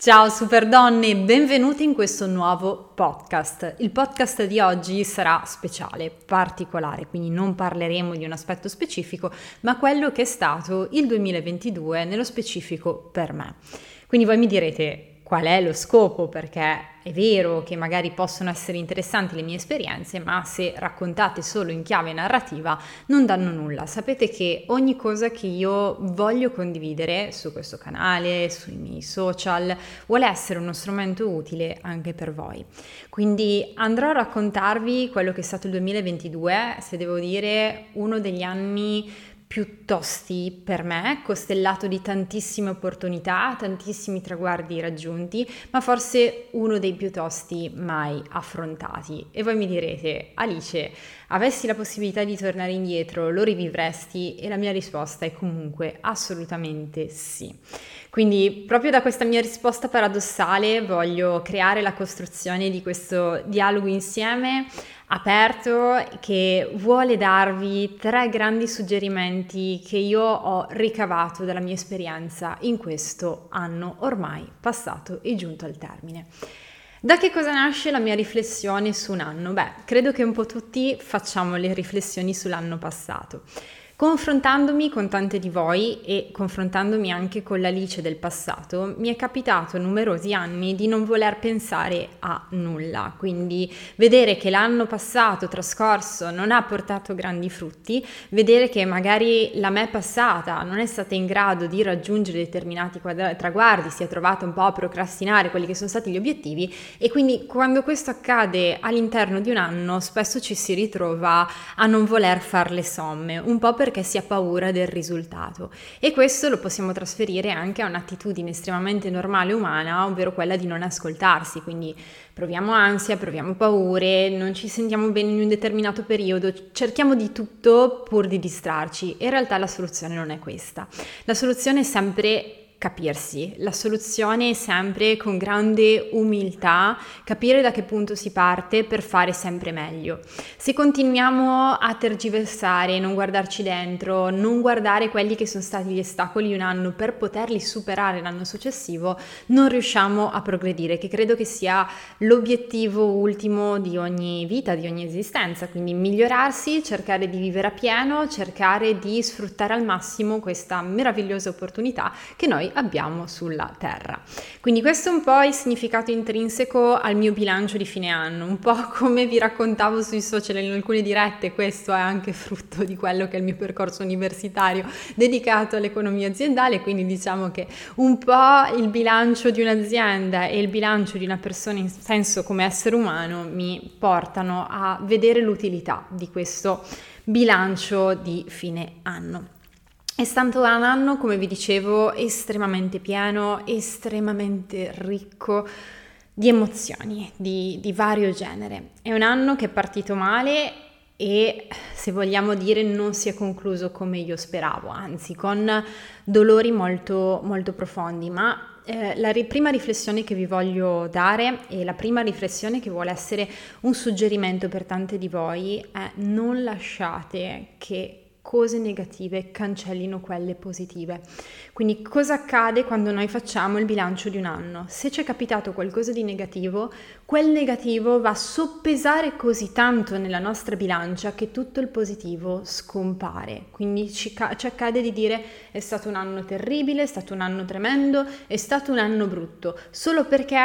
Ciao 0.00 0.28
super 0.28 0.68
donne, 0.68 1.16
benvenute 1.16 1.82
in 1.82 1.92
questo 1.92 2.28
nuovo 2.28 2.92
podcast. 2.94 3.74
Il 3.78 3.90
podcast 3.90 4.44
di 4.44 4.60
oggi 4.60 5.02
sarà 5.02 5.42
speciale, 5.44 6.12
particolare, 6.24 7.08
quindi 7.08 7.30
non 7.30 7.56
parleremo 7.56 8.14
di 8.14 8.24
un 8.24 8.30
aspetto 8.30 8.68
specifico, 8.68 9.32
ma 9.62 9.76
quello 9.76 10.12
che 10.12 10.22
è 10.22 10.24
stato 10.24 10.86
il 10.92 11.08
2022 11.08 12.04
nello 12.04 12.22
specifico 12.22 13.10
per 13.10 13.32
me. 13.32 13.56
Quindi 14.06 14.24
voi 14.24 14.36
mi 14.36 14.46
direte, 14.46 15.17
qual 15.28 15.44
è 15.44 15.60
lo 15.60 15.74
scopo, 15.74 16.26
perché 16.26 16.80
è 17.02 17.12
vero 17.12 17.62
che 17.62 17.76
magari 17.76 18.12
possono 18.12 18.48
essere 18.48 18.78
interessanti 18.78 19.34
le 19.34 19.42
mie 19.42 19.56
esperienze, 19.56 20.20
ma 20.20 20.42
se 20.42 20.72
raccontate 20.74 21.42
solo 21.42 21.70
in 21.70 21.82
chiave 21.82 22.14
narrativa 22.14 22.80
non 23.08 23.26
danno 23.26 23.50
nulla. 23.50 23.84
Sapete 23.84 24.30
che 24.30 24.64
ogni 24.68 24.96
cosa 24.96 25.30
che 25.30 25.46
io 25.46 25.98
voglio 26.00 26.50
condividere 26.50 27.30
su 27.32 27.52
questo 27.52 27.76
canale, 27.76 28.48
sui 28.48 28.76
miei 28.76 29.02
social, 29.02 29.76
vuole 30.06 30.26
essere 30.26 30.60
uno 30.60 30.72
strumento 30.72 31.28
utile 31.28 31.76
anche 31.82 32.14
per 32.14 32.32
voi. 32.32 32.64
Quindi 33.10 33.72
andrò 33.74 34.08
a 34.08 34.12
raccontarvi 34.12 35.10
quello 35.10 35.32
che 35.32 35.40
è 35.40 35.44
stato 35.44 35.66
il 35.66 35.72
2022, 35.72 36.76
se 36.80 36.96
devo 36.96 37.18
dire 37.18 37.88
uno 37.92 38.18
degli 38.18 38.42
anni 38.42 39.36
più 39.48 39.86
tosti 39.86 40.60
per 40.62 40.82
me, 40.82 41.22
costellato 41.24 41.86
di 41.86 42.02
tantissime 42.02 42.68
opportunità, 42.68 43.56
tantissimi 43.58 44.20
traguardi 44.20 44.78
raggiunti, 44.78 45.50
ma 45.70 45.80
forse 45.80 46.48
uno 46.50 46.78
dei 46.78 46.92
più 46.92 47.10
tosti 47.10 47.72
mai 47.74 48.22
affrontati. 48.28 49.28
E 49.30 49.42
voi 49.42 49.56
mi 49.56 49.66
direte, 49.66 50.32
Alice, 50.34 50.92
avessi 51.28 51.66
la 51.66 51.74
possibilità 51.74 52.24
di 52.24 52.36
tornare 52.36 52.72
indietro, 52.72 53.30
lo 53.30 53.42
rivivresti? 53.42 54.36
E 54.36 54.50
la 54.50 54.56
mia 54.56 54.70
risposta 54.70 55.24
è 55.24 55.32
comunque 55.32 55.96
assolutamente 56.02 57.08
sì. 57.08 57.52
Quindi 58.10 58.64
proprio 58.66 58.90
da 58.90 59.00
questa 59.00 59.24
mia 59.24 59.40
risposta 59.40 59.88
paradossale 59.88 60.82
voglio 60.82 61.40
creare 61.40 61.80
la 61.80 61.94
costruzione 61.94 62.68
di 62.68 62.82
questo 62.82 63.42
dialogo 63.46 63.86
insieme 63.86 64.66
aperto 65.08 66.04
che 66.20 66.70
vuole 66.74 67.16
darvi 67.16 67.96
tre 67.96 68.28
grandi 68.28 68.68
suggerimenti 68.68 69.82
che 69.84 69.96
io 69.96 70.22
ho 70.22 70.66
ricavato 70.70 71.44
dalla 71.44 71.60
mia 71.60 71.74
esperienza 71.74 72.56
in 72.60 72.76
questo 72.76 73.46
anno 73.50 73.96
ormai 74.00 74.46
passato 74.60 75.20
e 75.22 75.34
giunto 75.34 75.64
al 75.64 75.78
termine. 75.78 76.26
Da 77.00 77.16
che 77.16 77.30
cosa 77.30 77.52
nasce 77.52 77.90
la 77.90 78.00
mia 78.00 78.14
riflessione 78.14 78.92
su 78.92 79.12
un 79.12 79.20
anno? 79.20 79.52
Beh, 79.52 79.70
credo 79.84 80.10
che 80.10 80.24
un 80.24 80.32
po' 80.32 80.46
tutti 80.46 80.96
facciamo 80.98 81.56
le 81.56 81.72
riflessioni 81.72 82.34
sull'anno 82.34 82.76
passato. 82.76 83.42
Confrontandomi 83.98 84.90
con 84.90 85.08
tante 85.08 85.40
di 85.40 85.50
voi 85.50 86.00
e 86.02 86.28
confrontandomi 86.30 87.10
anche 87.10 87.42
con 87.42 87.60
l'Alice 87.60 88.00
del 88.00 88.14
passato, 88.14 88.94
mi 88.96 89.08
è 89.08 89.16
capitato 89.16 89.76
numerosi 89.76 90.32
anni 90.32 90.76
di 90.76 90.86
non 90.86 91.04
voler 91.04 91.40
pensare 91.40 92.10
a 92.20 92.46
nulla, 92.50 93.12
quindi 93.18 93.68
vedere 93.96 94.36
che 94.36 94.50
l'anno 94.50 94.86
passato 94.86 95.48
trascorso 95.48 96.30
non 96.30 96.52
ha 96.52 96.62
portato 96.62 97.16
grandi 97.16 97.50
frutti, 97.50 98.06
vedere 98.28 98.68
che 98.68 98.84
magari 98.84 99.50
la 99.54 99.70
me 99.70 99.88
passata 99.88 100.62
non 100.62 100.78
è 100.78 100.86
stata 100.86 101.16
in 101.16 101.26
grado 101.26 101.66
di 101.66 101.82
raggiungere 101.82 102.38
determinati 102.38 103.00
quadra- 103.00 103.34
traguardi, 103.34 103.90
si 103.90 104.04
è 104.04 104.06
trovata 104.06 104.44
un 104.44 104.52
po' 104.52 104.62
a 104.62 104.70
procrastinare 104.70 105.50
quelli 105.50 105.66
che 105.66 105.74
sono 105.74 105.88
stati 105.88 106.12
gli 106.12 106.16
obiettivi 106.16 106.72
e 106.98 107.10
quindi 107.10 107.46
quando 107.46 107.82
questo 107.82 108.10
accade 108.10 108.78
all'interno 108.80 109.40
di 109.40 109.50
un 109.50 109.56
anno 109.56 109.98
spesso 109.98 110.38
ci 110.38 110.54
si 110.54 110.72
ritrova 110.74 111.48
a 111.74 111.86
non 111.86 112.04
voler 112.04 112.38
fare 112.38 112.72
le 112.72 112.84
somme, 112.84 113.38
un 113.38 113.58
po' 113.58 113.74
per 113.74 113.86
perché 113.88 114.02
si 114.02 114.18
ha 114.18 114.22
paura 114.22 114.70
del 114.70 114.86
risultato 114.86 115.70
e 115.98 116.12
questo 116.12 116.48
lo 116.48 116.58
possiamo 116.58 116.92
trasferire 116.92 117.50
anche 117.50 117.82
a 117.82 117.86
un'attitudine 117.86 118.50
estremamente 118.50 119.08
normale 119.10 119.52
umana, 119.54 120.04
ovvero 120.04 120.32
quella 120.32 120.56
di 120.56 120.66
non 120.66 120.82
ascoltarsi, 120.82 121.60
quindi 121.62 121.94
proviamo 122.32 122.72
ansia, 122.72 123.16
proviamo 123.16 123.54
paure, 123.54 124.28
non 124.28 124.54
ci 124.54 124.68
sentiamo 124.68 125.10
bene 125.10 125.30
in 125.30 125.40
un 125.40 125.48
determinato 125.48 126.04
periodo, 126.04 126.52
cerchiamo 126.72 127.14
di 127.14 127.32
tutto 127.32 128.02
pur 128.06 128.26
di 128.26 128.38
distrarci 128.38 129.16
in 129.18 129.30
realtà 129.30 129.56
la 129.58 129.66
soluzione 129.66 130.14
non 130.14 130.30
è 130.30 130.38
questa. 130.38 130.86
La 131.24 131.34
soluzione 131.34 131.80
è 131.80 131.84
sempre 131.84 132.57
capirsi. 132.78 133.54
La 133.58 133.72
soluzione 133.72 134.50
è 134.50 134.52
sempre 134.52 135.16
con 135.16 135.36
grande 135.36 136.10
umiltà 136.12 136.96
capire 137.24 137.60
da 137.60 137.72
che 137.72 137.82
punto 137.82 138.14
si 138.14 138.30
parte 138.30 138.84
per 138.84 139.02
fare 139.02 139.32
sempre 139.32 139.72
meglio. 139.72 140.20
Se 140.56 140.72
continuiamo 140.72 141.72
a 141.72 141.94
tergiversare, 141.96 143.00
non 143.00 143.14
guardarci 143.14 143.64
dentro, 143.64 144.30
non 144.30 144.60
guardare 144.60 145.08
quelli 145.08 145.34
che 145.34 145.46
sono 145.46 145.62
stati 145.62 145.88
gli 145.88 145.98
ostacoli 145.98 146.54
un 146.54 146.60
anno 146.60 146.92
per 146.92 147.14
poterli 147.14 147.60
superare 147.60 148.22
l'anno 148.22 148.44
successivo, 148.44 149.18
non 149.46 149.68
riusciamo 149.68 150.30
a 150.30 150.40
progredire, 150.40 150.98
che 150.98 151.08
credo 151.08 151.34
che 151.34 151.44
sia 151.44 151.84
l'obiettivo 152.18 153.06
ultimo 153.06 153.80
di 153.80 153.96
ogni 153.96 154.46
vita, 154.46 154.76
di 154.76 154.86
ogni 154.86 155.04
esistenza, 155.04 155.66
quindi 155.66 155.94
migliorarsi, 155.94 156.84
cercare 156.84 157.28
di 157.28 157.38
vivere 157.38 157.66
a 157.66 157.72
pieno, 157.72 158.28
cercare 158.28 159.00
di 159.00 159.20
sfruttare 159.20 159.74
al 159.74 159.84
massimo 159.84 160.38
questa 160.38 160.80
meravigliosa 160.80 161.48
opportunità 161.48 162.12
che 162.36 162.46
noi 162.46 162.67
abbiamo 162.74 163.26
sulla 163.26 163.72
Terra. 163.76 164.20
Quindi 164.60 164.80
questo 164.80 165.08
è 165.08 165.12
un 165.12 165.22
po' 165.22 165.42
il 165.42 165.52
significato 165.52 166.10
intrinseco 166.10 166.94
al 166.94 167.16
mio 167.16 167.32
bilancio 167.32 167.76
di 167.76 167.84
fine 167.84 168.08
anno, 168.08 168.44
un 168.44 168.58
po' 168.58 168.76
come 168.94 169.26
vi 169.26 169.38
raccontavo 169.38 170.02
sui 170.02 170.20
social 170.20 170.58
in 170.58 170.72
alcune 170.72 171.02
dirette, 171.02 171.52
questo 171.52 171.92
è 171.92 171.98
anche 171.98 172.32
frutto 172.32 172.84
di 172.84 172.96
quello 172.96 173.28
che 173.28 173.36
è 173.36 173.38
il 173.38 173.44
mio 173.44 173.56
percorso 173.56 174.02
universitario 174.02 174.84
dedicato 175.14 175.76
all'economia 175.76 176.28
aziendale, 176.28 176.80
quindi 176.80 177.06
diciamo 177.06 177.50
che 177.50 177.66
un 177.96 178.18
po' 178.18 178.76
il 178.76 178.88
bilancio 178.88 179.50
di 179.50 179.60
un'azienda 179.60 180.46
e 180.46 180.58
il 180.58 180.68
bilancio 180.68 181.18
di 181.18 181.24
una 181.24 181.38
persona 181.38 181.78
in 181.78 181.88
senso 181.88 182.42
come 182.42 182.64
essere 182.64 182.94
umano 182.94 183.48
mi 183.50 183.90
portano 183.98 184.66
a 184.68 184.98
vedere 185.02 185.40
l'utilità 185.40 186.06
di 186.08 186.28
questo 186.28 186.84
bilancio 187.24 188.14
di 188.14 188.44
fine 188.48 188.94
anno. 189.02 189.56
È 190.18 190.24
stato 190.24 190.58
un 190.58 190.64
anno, 190.64 191.16
come 191.16 191.38
vi 191.38 191.46
dicevo, 191.46 192.12
estremamente 192.12 192.98
pieno, 192.98 193.64
estremamente 193.64 194.90
ricco 194.96 195.64
di 196.34 196.48
emozioni 196.48 197.30
di, 197.36 197.78
di, 197.80 197.92
vario 197.92 198.32
genere. 198.32 198.90
È 199.00 199.12
un 199.12 199.22
anno 199.22 199.54
che 199.54 199.66
è 199.66 199.68
partito 199.68 200.16
male 200.16 200.72
e, 201.14 201.68
se 201.94 202.10
vogliamo 202.10 202.54
dire, 202.54 202.82
non 202.82 203.14
si 203.14 203.28
è 203.28 203.34
concluso 203.34 203.92
come 203.92 204.18
io 204.18 204.36
speravo, 204.36 204.88
anzi 204.88 205.36
con 205.36 205.84
dolori 206.24 206.72
molto, 206.72 207.40
molto 207.44 207.72
profondi, 207.72 208.28
ma 208.28 208.80
eh, 208.86 209.16
la 209.20 209.30
ri- 209.30 209.44
prima 209.44 209.70
riflessione 209.70 210.24
che 210.24 210.34
vi 210.34 210.46
voglio 210.46 211.06
dare 211.06 211.60
e 211.68 211.84
la 211.84 211.94
prima 211.94 212.22
riflessione 212.22 212.80
che 212.80 212.90
vuole 212.90 213.12
essere 213.12 213.48
un 213.82 213.94
suggerimento 213.94 214.68
per 214.68 214.82
tante 214.82 215.16
di 215.16 215.28
voi 215.28 215.78
è 215.92 216.10
non 216.14 216.64
lasciate 216.64 217.74
che 217.78 218.22
cose 218.48 218.78
negative 218.78 219.50
cancellino 219.50 220.20
quelle 220.20 220.54
positive. 220.54 221.20
Quindi 221.74 222.00
cosa 222.00 222.32
accade 222.32 222.84
quando 222.84 223.12
noi 223.12 223.28
facciamo 223.28 223.76
il 223.76 223.84
bilancio 223.84 224.30
di 224.30 224.38
un 224.38 224.46
anno? 224.46 224.86
Se 224.88 225.10
ci 225.10 225.20
è 225.20 225.24
capitato 225.24 225.74
qualcosa 225.74 226.12
di 226.12 226.22
negativo, 226.22 226.90
quel 227.26 227.50
negativo 227.50 228.22
va 228.22 228.30
a 228.30 228.34
soppesare 228.34 229.36
così 229.36 229.72
tanto 229.72 230.16
nella 230.16 230.38
nostra 230.38 230.76
bilancia 230.76 231.34
che 231.34 231.50
tutto 231.50 231.80
il 231.80 231.88
positivo 231.88 232.62
scompare. 232.64 233.66
Quindi 233.70 234.10
ci, 234.10 234.34
ci 234.56 234.66
accade 234.66 235.02
di 235.02 235.12
dire 235.12 235.42
è 235.70 235.80
stato 235.80 236.08
un 236.08 236.14
anno 236.14 236.42
terribile, 236.46 237.02
è 237.02 237.06
stato 237.06 237.34
un 237.34 237.42
anno 237.42 237.66
tremendo, 237.66 238.24
è 238.46 238.56
stato 238.56 238.92
un 238.92 238.98
anno 238.98 239.26
brutto, 239.26 239.78
solo 239.90 240.24
perché 240.24 240.56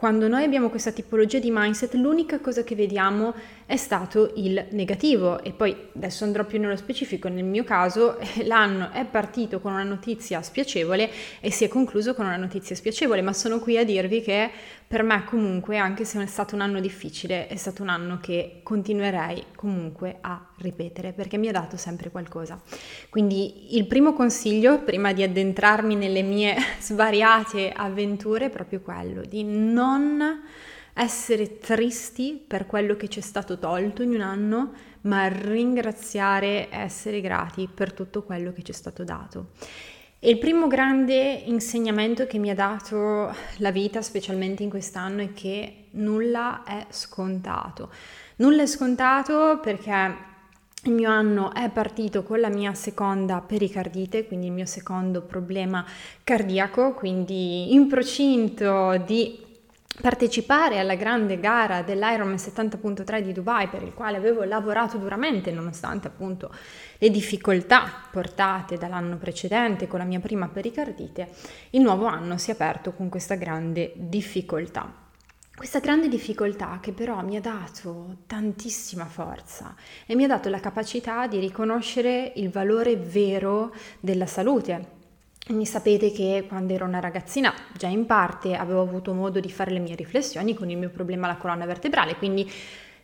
quando 0.00 0.28
noi 0.28 0.44
abbiamo 0.44 0.70
questa 0.70 0.92
tipologia 0.92 1.38
di 1.38 1.50
mindset, 1.52 1.92
l'unica 1.92 2.40
cosa 2.40 2.64
che 2.64 2.74
vediamo 2.74 3.34
è 3.66 3.76
stato 3.76 4.32
il 4.36 4.68
negativo. 4.70 5.42
E 5.42 5.52
poi 5.52 5.76
adesso 5.94 6.24
andrò 6.24 6.46
più 6.46 6.58
nello 6.58 6.76
specifico. 6.76 7.28
Nel 7.28 7.44
mio 7.44 7.64
caso, 7.64 8.16
l'anno 8.44 8.92
è 8.92 9.04
partito 9.04 9.60
con 9.60 9.72
una 9.72 9.82
notizia 9.82 10.40
spiacevole 10.40 11.10
e 11.40 11.50
si 11.50 11.64
è 11.64 11.68
concluso 11.68 12.14
con 12.14 12.24
una 12.24 12.38
notizia 12.38 12.74
spiacevole, 12.74 13.20
ma 13.20 13.34
sono 13.34 13.58
qui 13.58 13.76
a 13.76 13.84
dirvi 13.84 14.22
che 14.22 14.50
per 14.90 15.04
me 15.04 15.22
comunque, 15.22 15.76
anche 15.76 16.04
se 16.04 16.20
è 16.20 16.26
stato 16.26 16.56
un 16.56 16.62
anno 16.62 16.80
difficile, 16.80 17.46
è 17.46 17.54
stato 17.54 17.80
un 17.80 17.90
anno 17.90 18.18
che 18.20 18.58
continuerei 18.64 19.44
comunque 19.54 20.18
a 20.20 20.44
ripetere 20.56 21.12
perché 21.12 21.38
mi 21.38 21.46
ha 21.46 21.52
dato 21.52 21.76
sempre 21.76 22.10
qualcosa. 22.10 22.60
Quindi 23.08 23.76
il 23.76 23.86
primo 23.86 24.14
consiglio, 24.14 24.80
prima 24.82 25.12
di 25.12 25.22
addentrarmi 25.22 25.94
nelle 25.94 26.22
mie 26.22 26.56
svariate 26.82 27.70
avventure, 27.70 28.46
è 28.46 28.50
proprio 28.50 28.80
quello 28.80 29.22
di 29.22 29.44
non 29.44 30.42
essere 30.92 31.58
tristi 31.58 32.42
per 32.44 32.66
quello 32.66 32.96
che 32.96 33.06
ci 33.06 33.20
è 33.20 33.22
stato 33.22 33.60
tolto 33.60 34.02
in 34.02 34.12
un 34.12 34.22
anno, 34.22 34.72
ma 35.02 35.28
ringraziare 35.28 36.68
e 36.68 36.78
essere 36.78 37.20
grati 37.20 37.68
per 37.72 37.92
tutto 37.92 38.24
quello 38.24 38.52
che 38.52 38.62
ci 38.62 38.72
è 38.72 38.74
stato 38.74 39.04
dato. 39.04 39.50
E 40.22 40.28
il 40.28 40.36
primo 40.36 40.66
grande 40.66 41.16
insegnamento 41.46 42.26
che 42.26 42.36
mi 42.36 42.50
ha 42.50 42.54
dato 42.54 43.34
la 43.56 43.70
vita, 43.70 44.02
specialmente 44.02 44.62
in 44.62 44.68
quest'anno, 44.68 45.22
è 45.22 45.32
che 45.32 45.84
nulla 45.92 46.62
è 46.62 46.84
scontato. 46.90 47.88
Nulla 48.36 48.60
è 48.60 48.66
scontato 48.66 49.60
perché 49.62 50.14
il 50.84 50.92
mio 50.92 51.08
anno 51.08 51.54
è 51.54 51.70
partito 51.70 52.22
con 52.22 52.38
la 52.38 52.50
mia 52.50 52.74
seconda 52.74 53.40
pericardite, 53.40 54.26
quindi 54.26 54.48
il 54.48 54.52
mio 54.52 54.66
secondo 54.66 55.22
problema 55.22 55.86
cardiaco, 56.22 56.92
quindi 56.92 57.72
in 57.72 57.86
procinto 57.88 58.98
di 58.98 59.49
partecipare 60.00 60.78
alla 60.78 60.94
grande 60.94 61.38
gara 61.38 61.82
dell'Ironman 61.82 62.36
70.3 62.36 63.20
di 63.20 63.32
Dubai 63.32 63.68
per 63.68 63.82
il 63.82 63.92
quale 63.92 64.16
avevo 64.16 64.44
lavorato 64.44 64.96
duramente 64.96 65.50
nonostante 65.50 66.08
appunto 66.08 66.52
le 66.98 67.10
difficoltà 67.10 67.90
portate 68.10 68.78
dall'anno 68.78 69.16
precedente 69.16 69.86
con 69.86 69.98
la 69.98 70.04
mia 70.04 70.20
prima 70.20 70.48
pericardite, 70.48 71.28
il 71.70 71.82
nuovo 71.82 72.06
anno 72.06 72.38
si 72.38 72.50
è 72.50 72.54
aperto 72.54 72.92
con 72.92 73.08
questa 73.08 73.34
grande 73.34 73.92
difficoltà. 73.96 75.08
Questa 75.54 75.80
grande 75.80 76.08
difficoltà 76.08 76.78
che 76.80 76.92
però 76.92 77.22
mi 77.22 77.36
ha 77.36 77.40
dato 77.40 78.20
tantissima 78.26 79.04
forza 79.04 79.74
e 80.06 80.14
mi 80.14 80.24
ha 80.24 80.26
dato 80.26 80.48
la 80.48 80.60
capacità 80.60 81.26
di 81.26 81.38
riconoscere 81.38 82.32
il 82.36 82.48
valore 82.48 82.96
vero 82.96 83.74
della 84.00 84.24
salute, 84.24 84.99
quindi 85.50 85.66
sapete 85.66 86.12
che 86.12 86.44
quando 86.46 86.74
ero 86.74 86.84
una 86.84 87.00
ragazzina, 87.00 87.52
già 87.76 87.88
in 87.88 88.06
parte 88.06 88.54
avevo 88.54 88.82
avuto 88.82 89.12
modo 89.12 89.40
di 89.40 89.50
fare 89.50 89.72
le 89.72 89.80
mie 89.80 89.96
riflessioni 89.96 90.54
con 90.54 90.70
il 90.70 90.78
mio 90.78 90.90
problema 90.90 91.26
alla 91.26 91.38
colonna 91.38 91.66
vertebrale, 91.66 92.14
quindi 92.14 92.48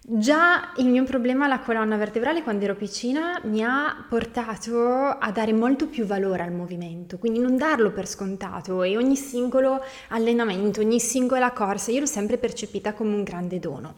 già 0.00 0.72
il 0.76 0.86
mio 0.86 1.02
problema 1.02 1.46
alla 1.46 1.58
colonna 1.58 1.96
vertebrale 1.96 2.44
quando 2.44 2.62
ero 2.62 2.76
piccina 2.76 3.40
mi 3.46 3.64
ha 3.64 4.06
portato 4.08 4.78
a 5.18 5.32
dare 5.32 5.52
molto 5.52 5.88
più 5.88 6.04
valore 6.04 6.44
al 6.44 6.52
movimento, 6.52 7.18
quindi 7.18 7.40
non 7.40 7.56
darlo 7.56 7.90
per 7.90 8.06
scontato. 8.06 8.84
E 8.84 8.96
ogni 8.96 9.16
singolo 9.16 9.82
allenamento, 10.10 10.80
ogni 10.80 11.00
singola 11.00 11.50
corsa, 11.50 11.90
io 11.90 11.98
l'ho 11.98 12.06
sempre 12.06 12.38
percepita 12.38 12.92
come 12.92 13.12
un 13.12 13.24
grande 13.24 13.58
dono. 13.58 13.94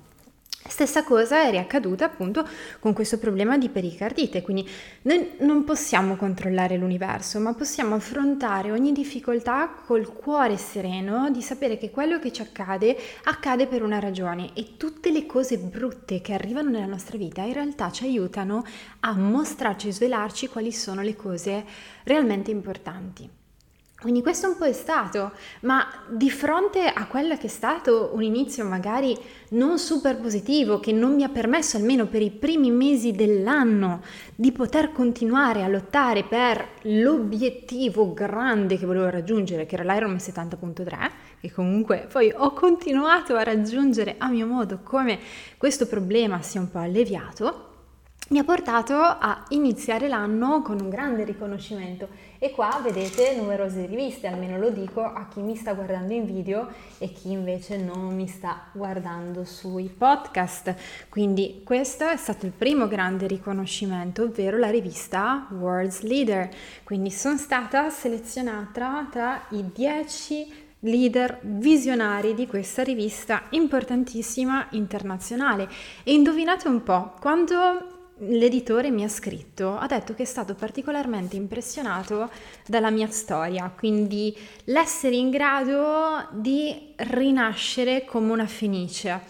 Stessa 0.68 1.02
cosa 1.02 1.42
è 1.42 1.50
riaccaduta 1.50 2.04
appunto 2.04 2.46
con 2.78 2.92
questo 2.92 3.18
problema 3.18 3.56
di 3.56 3.70
pericardite, 3.70 4.42
quindi 4.42 4.68
noi 5.02 5.32
non 5.38 5.64
possiamo 5.64 6.14
controllare 6.14 6.76
l'universo, 6.76 7.40
ma 7.40 7.54
possiamo 7.54 7.94
affrontare 7.94 8.70
ogni 8.70 8.92
difficoltà 8.92 9.74
col 9.86 10.12
cuore 10.12 10.58
sereno 10.58 11.30
di 11.30 11.40
sapere 11.40 11.78
che 11.78 11.90
quello 11.90 12.18
che 12.18 12.32
ci 12.32 12.42
accade 12.42 12.96
accade 13.24 13.66
per 13.66 13.82
una 13.82 13.98
ragione 13.98 14.50
e 14.54 14.76
tutte 14.76 15.10
le 15.10 15.24
cose 15.24 15.56
brutte 15.56 16.20
che 16.20 16.34
arrivano 16.34 16.70
nella 16.70 16.86
nostra 16.86 17.16
vita 17.16 17.42
in 17.42 17.54
realtà 17.54 17.90
ci 17.90 18.04
aiutano 18.04 18.64
a 19.00 19.14
mostrarci 19.14 19.88
e 19.88 19.92
svelarci 19.92 20.48
quali 20.48 20.70
sono 20.70 21.00
le 21.00 21.16
cose 21.16 21.64
realmente 22.04 22.50
importanti. 22.50 23.37
Quindi 24.00 24.22
questo 24.22 24.46
un 24.46 24.56
po' 24.56 24.64
è 24.64 24.72
stato, 24.72 25.32
ma 25.62 25.84
di 26.08 26.30
fronte 26.30 26.86
a 26.86 27.08
quello 27.08 27.36
che 27.36 27.46
è 27.46 27.50
stato 27.50 28.12
un 28.12 28.22
inizio 28.22 28.64
magari 28.64 29.18
non 29.50 29.76
super 29.80 30.20
positivo, 30.20 30.78
che 30.78 30.92
non 30.92 31.16
mi 31.16 31.24
ha 31.24 31.28
permesso 31.28 31.76
almeno 31.76 32.06
per 32.06 32.22
i 32.22 32.30
primi 32.30 32.70
mesi 32.70 33.10
dell'anno 33.10 34.02
di 34.36 34.52
poter 34.52 34.92
continuare 34.92 35.64
a 35.64 35.68
lottare 35.68 36.22
per 36.22 36.64
l'obiettivo 36.82 38.14
grande 38.14 38.78
che 38.78 38.86
volevo 38.86 39.10
raggiungere, 39.10 39.66
che 39.66 39.74
era 39.74 39.92
l'Ironman 39.92 40.18
70.3, 40.18 41.10
che 41.40 41.50
comunque 41.50 42.06
poi 42.08 42.32
ho 42.32 42.52
continuato 42.52 43.34
a 43.34 43.42
raggiungere 43.42 44.14
a 44.18 44.28
mio 44.28 44.46
modo 44.46 44.78
come 44.84 45.18
questo 45.56 45.88
problema 45.88 46.40
sia 46.40 46.60
un 46.60 46.70
po' 46.70 46.78
alleviato, 46.78 47.67
mi 48.30 48.38
ha 48.38 48.44
portato 48.44 48.94
a 48.94 49.44
iniziare 49.48 50.06
l'anno 50.06 50.60
con 50.60 50.78
un 50.80 50.90
grande 50.90 51.24
riconoscimento 51.24 52.08
e 52.38 52.50
qua 52.50 52.78
vedete 52.82 53.34
numerose 53.34 53.86
riviste, 53.86 54.26
almeno 54.26 54.58
lo 54.58 54.68
dico 54.68 55.02
a 55.02 55.28
chi 55.32 55.40
mi 55.40 55.56
sta 55.56 55.72
guardando 55.72 56.12
in 56.12 56.26
video 56.26 56.68
e 56.98 57.10
chi 57.10 57.30
invece 57.30 57.78
non 57.78 58.14
mi 58.14 58.26
sta 58.26 58.66
guardando 58.72 59.44
sui 59.44 59.88
podcast. 59.88 60.74
Quindi 61.08 61.62
questo 61.64 62.06
è 62.06 62.16
stato 62.16 62.44
il 62.44 62.52
primo 62.52 62.86
grande 62.86 63.26
riconoscimento, 63.26 64.24
ovvero 64.24 64.58
la 64.58 64.70
rivista 64.70 65.46
World's 65.50 66.02
Leader. 66.02 66.50
Quindi 66.84 67.10
sono 67.10 67.38
stata 67.38 67.88
selezionata 67.88 69.08
tra 69.10 69.46
i 69.50 69.64
10 69.72 70.66
leader 70.80 71.40
visionari 71.42 72.34
di 72.34 72.46
questa 72.46 72.84
rivista 72.84 73.44
importantissima 73.50 74.68
internazionale. 74.72 75.66
E 76.04 76.12
indovinate 76.12 76.68
un 76.68 76.82
po', 76.82 77.14
quando 77.18 77.96
l'editore 78.20 78.90
mi 78.90 79.04
ha 79.04 79.08
scritto, 79.08 79.76
ha 79.76 79.86
detto 79.86 80.14
che 80.14 80.22
è 80.22 80.26
stato 80.26 80.54
particolarmente 80.54 81.36
impressionato 81.36 82.30
dalla 82.66 82.90
mia 82.90 83.08
storia, 83.08 83.72
quindi 83.76 84.36
l'essere 84.64 85.16
in 85.16 85.30
grado 85.30 86.26
di 86.32 86.94
rinascere 86.96 88.04
come 88.04 88.32
una 88.32 88.46
fenice. 88.46 89.20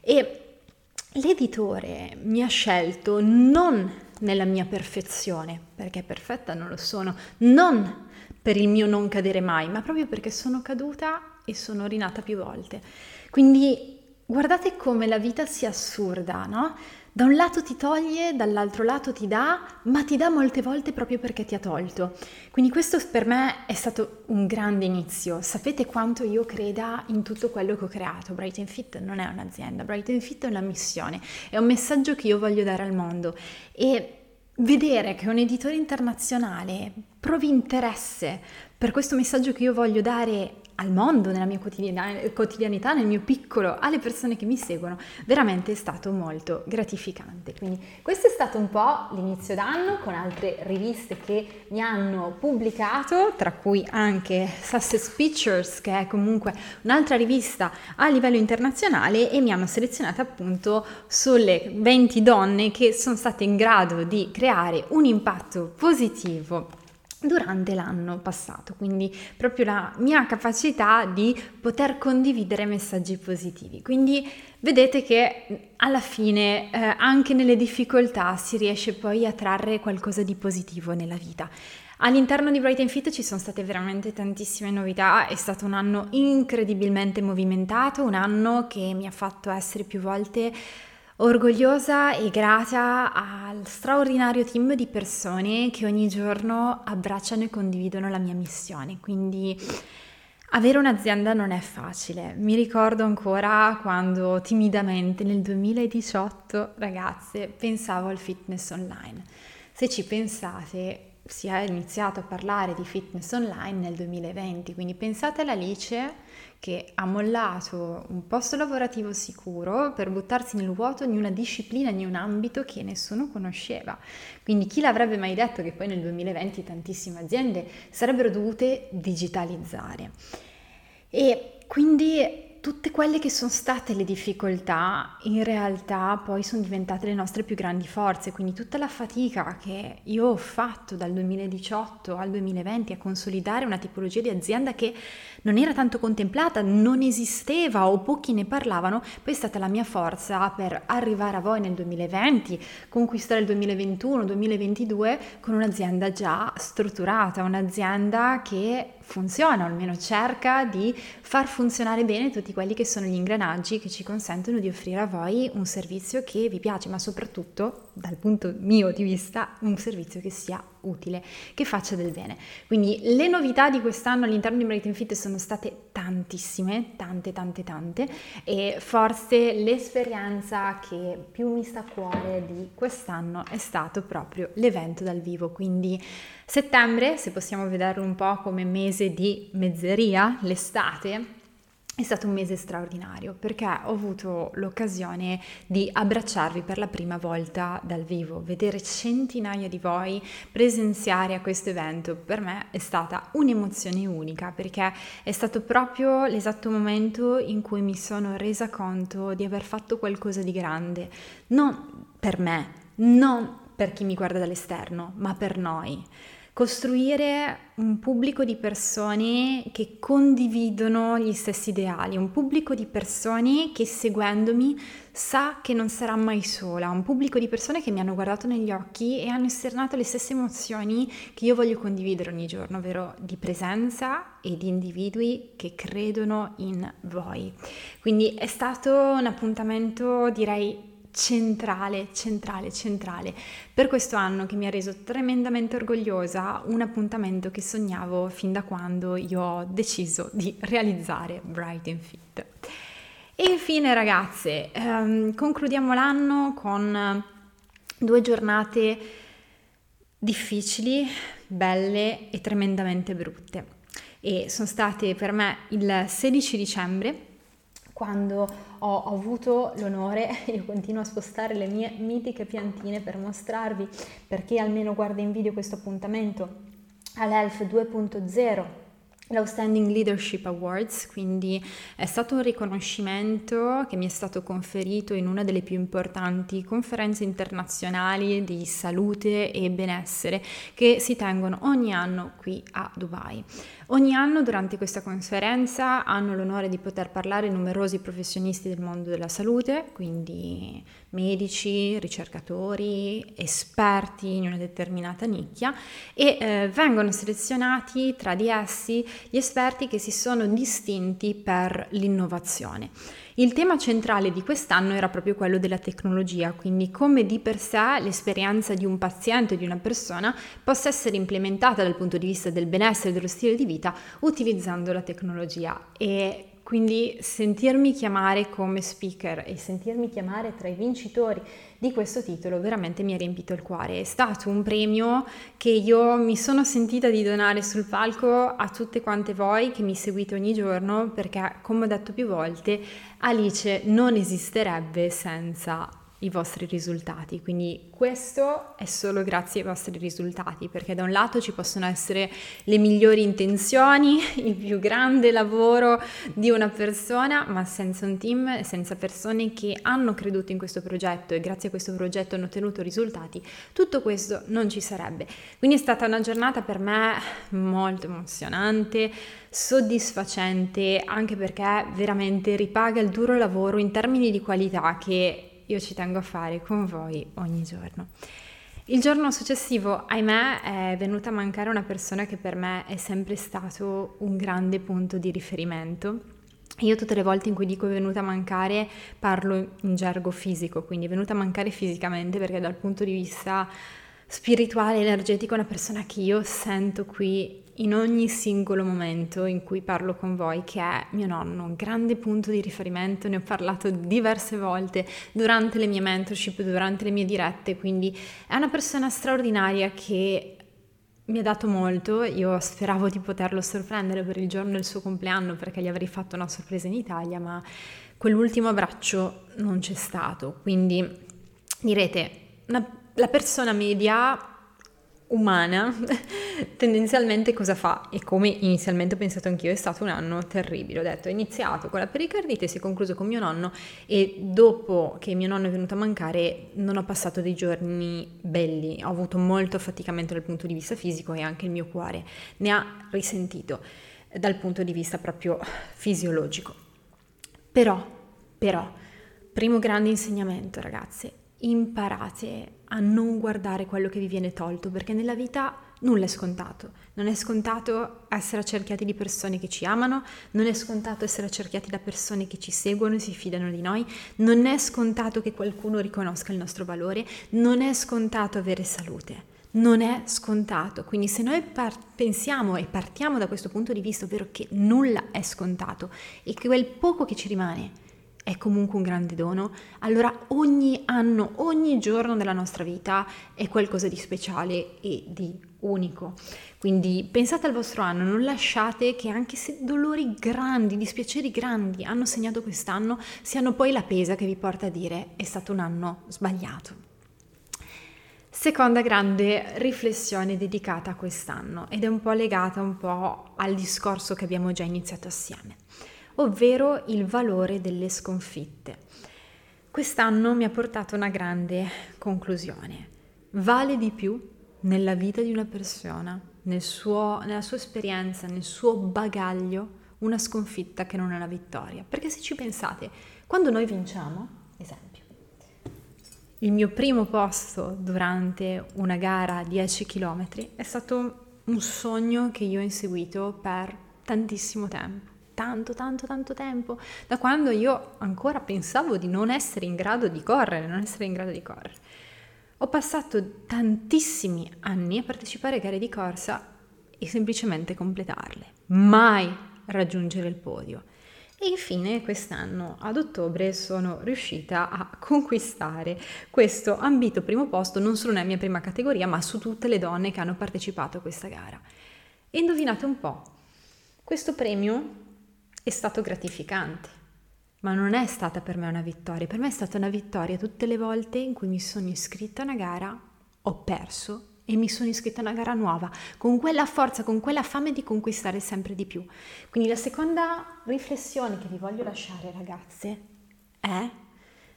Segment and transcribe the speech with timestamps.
[0.00, 0.40] E
[1.12, 8.08] l'editore mi ha scelto non nella mia perfezione, perché perfetta non lo sono, non
[8.40, 12.36] per il mio non cadere mai, ma proprio perché sono caduta e sono rinata più
[12.36, 12.80] volte.
[13.30, 16.74] Quindi guardate come la vita sia assurda, no?
[17.16, 21.20] Da un lato ti toglie, dall'altro lato ti dà, ma ti dà molte volte proprio
[21.20, 22.16] perché ti ha tolto.
[22.50, 25.40] Quindi questo per me è stato un grande inizio.
[25.40, 28.34] Sapete quanto io creda in tutto quello che ho creato.
[28.34, 31.20] Bright Fit non è un'azienda, Bright Fit è una missione,
[31.50, 33.36] è un messaggio che io voglio dare al mondo.
[33.70, 34.18] E
[34.56, 36.90] vedere che un editore internazionale
[37.20, 38.40] provi interesse
[38.76, 43.76] per questo messaggio che io voglio dare al mondo, nella mia quotidianità, nel mio piccolo,
[43.78, 47.54] alle persone che mi seguono, veramente è stato molto gratificante.
[47.56, 53.34] Quindi questo è stato un po' l'inizio d'anno con altre riviste che mi hanno pubblicato,
[53.36, 59.52] tra cui anche Success Pictures, che è comunque un'altra rivista a livello internazionale e mi
[59.52, 65.72] hanno selezionata appunto sulle 20 donne che sono state in grado di creare un impatto
[65.76, 66.82] positivo
[67.26, 73.82] durante l'anno passato, quindi proprio la mia capacità di poter condividere messaggi positivi.
[73.82, 74.28] Quindi
[74.60, 80.34] vedete che alla fine eh, anche nelle difficoltà si riesce poi a trarre qualcosa di
[80.34, 81.48] positivo nella vita.
[81.98, 87.22] All'interno di Bright Fit ci sono state veramente tantissime novità, è stato un anno incredibilmente
[87.22, 90.52] movimentato, un anno che mi ha fatto essere più volte
[91.16, 98.18] orgogliosa e grata al straordinario team di persone che ogni giorno abbracciano e condividono la
[98.18, 98.98] mia missione.
[98.98, 99.56] Quindi
[100.50, 102.34] avere un'azienda non è facile.
[102.36, 109.22] Mi ricordo ancora quando timidamente nel 2018, ragazze, pensavo al fitness online.
[109.72, 115.42] Se ci pensate, si è iniziato a parlare di fitness online nel 2020, quindi pensate
[115.42, 116.23] all'Alice
[116.64, 122.06] che ha mollato un posto lavorativo sicuro per buttarsi nel vuoto di una disciplina, di
[122.06, 123.98] un ambito che nessuno conosceva.
[124.42, 130.12] Quindi chi l'avrebbe mai detto che poi nel 2020 tantissime aziende sarebbero dovute digitalizzare?
[131.10, 137.12] E quindi tutte quelle che sono state le difficoltà in realtà poi sono diventate le
[137.12, 142.30] nostre più grandi forze, quindi tutta la fatica che io ho fatto dal 2018 al
[142.30, 144.94] 2020 a consolidare una tipologia di azienda che
[145.42, 149.84] non era tanto contemplata, non esisteva o pochi ne parlavano, poi è stata la mia
[149.84, 157.42] forza per arrivare a voi nel 2020, conquistare il 2021, 2022 con un'azienda già strutturata,
[157.42, 163.14] un'azienda che funziona, o almeno cerca di far funzionare bene tutti quelli che sono gli
[163.14, 167.90] ingranaggi che ci consentono di offrire a voi un servizio che vi piace, ma soprattutto,
[167.92, 172.38] dal punto mio di vista, un servizio che sia utile, che faccia del bene.
[172.66, 178.08] Quindi le novità di quest'anno all'interno di Marketing Fit sono state tantissime, tante, tante, tante,
[178.44, 185.04] e forse l'esperienza che più mi sta a cuore di quest'anno è stato proprio l'evento
[185.04, 186.00] dal vivo, quindi
[186.46, 191.42] Settembre, se possiamo vederlo un po' come mese di mezzeria, l'estate,
[191.96, 197.80] è stato un mese straordinario perché ho avuto l'occasione di abbracciarvi per la prima volta
[197.84, 200.20] dal vivo, vedere centinaia di voi
[200.50, 206.68] presenziare a questo evento per me è stata un'emozione unica perché è stato proprio l'esatto
[206.68, 211.08] momento in cui mi sono resa conto di aver fatto qualcosa di grande,
[211.48, 216.02] non per me, non per chi mi guarda dall'esterno, ma per noi
[216.54, 223.84] costruire un pubblico di persone che condividono gli stessi ideali, un pubblico di persone che
[223.84, 224.78] seguendomi
[225.10, 228.70] sa che non sarà mai sola, un pubblico di persone che mi hanno guardato negli
[228.70, 233.36] occhi e hanno esternato le stesse emozioni che io voglio condividere ogni giorno, ovvero di
[233.36, 237.52] presenza e di individui che credono in voi.
[238.00, 243.32] Quindi è stato un appuntamento direi centrale, centrale, centrale
[243.72, 248.64] per questo anno che mi ha reso tremendamente orgogliosa, un appuntamento che sognavo fin da
[248.64, 252.46] quando io ho deciso di realizzare Bright and Fit.
[253.36, 257.24] E infine ragazze, ehm, concludiamo l'anno con
[257.96, 258.98] due giornate
[260.18, 261.06] difficili,
[261.46, 263.72] belle e tremendamente brutte.
[264.20, 267.26] E sono state per me il 16 dicembre
[267.92, 273.88] quando ho avuto l'onore, io continuo a spostare le mie mitiche piantine per mostrarvi,
[274.26, 276.48] per chi almeno guarda in video questo appuntamento,
[277.16, 278.83] all'ELF 2.0
[279.28, 281.62] l'Outstanding Leadership Awards, quindi
[281.96, 287.24] è stato un riconoscimento che mi è stato conferito in una delle più importanti conferenze
[287.24, 290.42] internazionali di salute e benessere
[290.74, 293.42] che si tengono ogni anno qui a Dubai.
[293.88, 299.28] Ogni anno durante questa conferenza hanno l'onore di poter parlare numerosi professionisti del mondo della
[299.28, 300.82] salute, quindi
[301.14, 305.74] medici, ricercatori, esperti in una determinata nicchia
[306.12, 312.90] e eh, vengono selezionati tra di essi gli esperti che si sono distinti per l'innovazione.
[313.36, 317.98] Il tema centrale di quest'anno era proprio quello della tecnologia, quindi come di per sé
[318.00, 322.66] l'esperienza di un paziente, di una persona, possa essere implementata dal punto di vista del
[322.66, 325.88] benessere e dello stile di vita utilizzando la tecnologia.
[325.96, 331.40] E quindi sentirmi chiamare come speaker e sentirmi chiamare tra i vincitori
[331.78, 334.00] di questo titolo veramente mi ha riempito il cuore.
[334.00, 335.26] È stato un premio
[335.58, 339.94] che io mi sono sentita di donare sul palco a tutte quante voi che mi
[339.94, 342.80] seguite ogni giorno perché, come ho detto più volte,
[343.18, 347.40] Alice non esisterebbe senza i vostri risultati.
[347.40, 352.30] Quindi questo è solo grazie ai vostri risultati, perché da un lato ci possono essere
[352.64, 356.00] le migliori intenzioni, il più grande lavoro
[356.32, 361.34] di una persona, ma senza un team, senza persone che hanno creduto in questo progetto
[361.34, 365.26] e grazie a questo progetto hanno ottenuto risultati, tutto questo non ci sarebbe.
[365.58, 367.12] Quindi è stata una giornata per me
[367.50, 369.10] molto emozionante,
[369.50, 375.94] soddisfacente, anche perché veramente ripaga il duro lavoro in termini di qualità che io ci
[375.94, 378.08] tengo a fare con voi ogni giorno.
[378.86, 383.34] Il giorno successivo, ahimè, è venuta a mancare una persona che per me è sempre
[383.34, 386.20] stato un grande punto di riferimento.
[386.80, 388.86] Io tutte le volte in cui dico è venuta a mancare
[389.18, 393.66] parlo in gergo fisico, quindi è venuta a mancare fisicamente perché dal punto di vista
[394.26, 399.80] spirituale, energetico, è una persona che io sento qui in ogni singolo momento in cui
[399.82, 403.90] parlo con voi, che è mio nonno, un grande punto di riferimento, ne ho parlato
[403.90, 408.16] diverse volte durante le mie mentorship, durante le mie dirette, quindi
[408.46, 410.56] è una persona straordinaria che
[411.26, 415.56] mi ha dato molto, io speravo di poterlo sorprendere per il giorno del suo compleanno
[415.56, 417.62] perché gli avrei fatto una sorpresa in Italia, ma
[418.16, 421.06] quell'ultimo abbraccio non c'è stato, quindi
[421.80, 422.30] direte,
[422.66, 424.53] una, la persona media
[425.34, 425.94] umana
[426.76, 428.08] tendenzialmente cosa fa?
[428.10, 431.00] E come inizialmente ho pensato anch'io è stato un anno terribile.
[431.00, 433.72] Ho detto ho iniziato con la pericardite si è concluso con mio nonno
[434.06, 439.02] e dopo che mio nonno è venuto a mancare non ho passato dei giorni belli.
[439.02, 442.24] Ho avuto molto affaticamento dal punto di vista fisico e anche il mio cuore.
[442.58, 443.82] Ne ha risentito
[444.32, 445.58] dal punto di vista proprio
[445.94, 446.74] fisiologico.
[447.70, 448.22] Però
[448.56, 448.90] però
[449.52, 455.34] primo grande insegnamento ragazze imparate a non guardare quello che vi viene tolto, perché nella
[455.34, 456.92] vita nulla è scontato.
[457.14, 461.90] Non è scontato essere accerchiati di persone che ci amano, non è scontato essere accerchiati
[461.90, 464.04] da persone che ci seguono e si fidano di noi,
[464.36, 469.52] non è scontato che qualcuno riconosca il nostro valore, non è scontato avere salute.
[469.74, 474.24] Non è scontato, quindi se noi par- pensiamo e partiamo da questo punto di vista,
[474.24, 476.10] ovvero che nulla è scontato
[476.44, 478.02] e che quel poco che ci rimane
[478.44, 484.06] è comunque un grande dono, allora ogni anno, ogni giorno della nostra vita è qualcosa
[484.06, 486.34] di speciale e di unico.
[486.78, 492.26] Quindi pensate al vostro anno, non lasciate che anche se dolori grandi, dispiaceri grandi hanno
[492.26, 496.24] segnato quest'anno, siano poi la pesa che vi porta a dire è stato un anno
[496.28, 497.12] sbagliato.
[498.50, 504.34] Seconda grande riflessione dedicata a quest'anno ed è un po' legata un po' al discorso
[504.34, 505.76] che abbiamo già iniziato assieme
[506.36, 508.98] ovvero il valore delle sconfitte.
[509.90, 511.86] Quest'anno mi ha portato a una grande
[512.18, 513.08] conclusione.
[513.50, 518.96] Vale di più nella vita di una persona, nel suo, nella sua esperienza, nel suo
[518.96, 522.04] bagaglio, una sconfitta che non una vittoria.
[522.08, 523.10] Perché se ci pensate,
[523.46, 525.22] quando noi vinciamo, esempio,
[526.58, 532.64] il mio primo posto durante una gara a 10 km è stato un sogno che
[532.64, 539.16] io ho inseguito per tantissimo tempo tanto, tanto, tanto tempo, da quando io ancora pensavo
[539.16, 541.94] di non essere in grado di correre, non essere in grado di correre.
[542.78, 546.72] Ho passato tantissimi anni a partecipare a gare di corsa
[547.16, 549.50] e semplicemente completarle, mai
[549.86, 551.04] raggiungere il podio.
[551.56, 556.20] E infine quest'anno ad ottobre sono riuscita a conquistare
[556.50, 560.30] questo ambito primo posto non solo nella mia prima categoria, ma su tutte le donne
[560.30, 561.80] che hanno partecipato a questa gara.
[562.50, 563.42] E indovinate un po',
[564.24, 565.22] questo premio
[565.84, 567.08] è stato gratificante,
[567.80, 570.86] ma non è stata per me una vittoria, per me è stata una vittoria tutte
[570.86, 573.20] le volte in cui mi sono iscritta a una gara,
[573.60, 577.62] ho perso e mi sono iscritta a una gara nuova, con quella forza, con quella
[577.62, 579.26] fame di conquistare sempre di più.
[579.68, 583.26] Quindi la seconda riflessione che vi voglio lasciare ragazze
[583.78, 584.10] è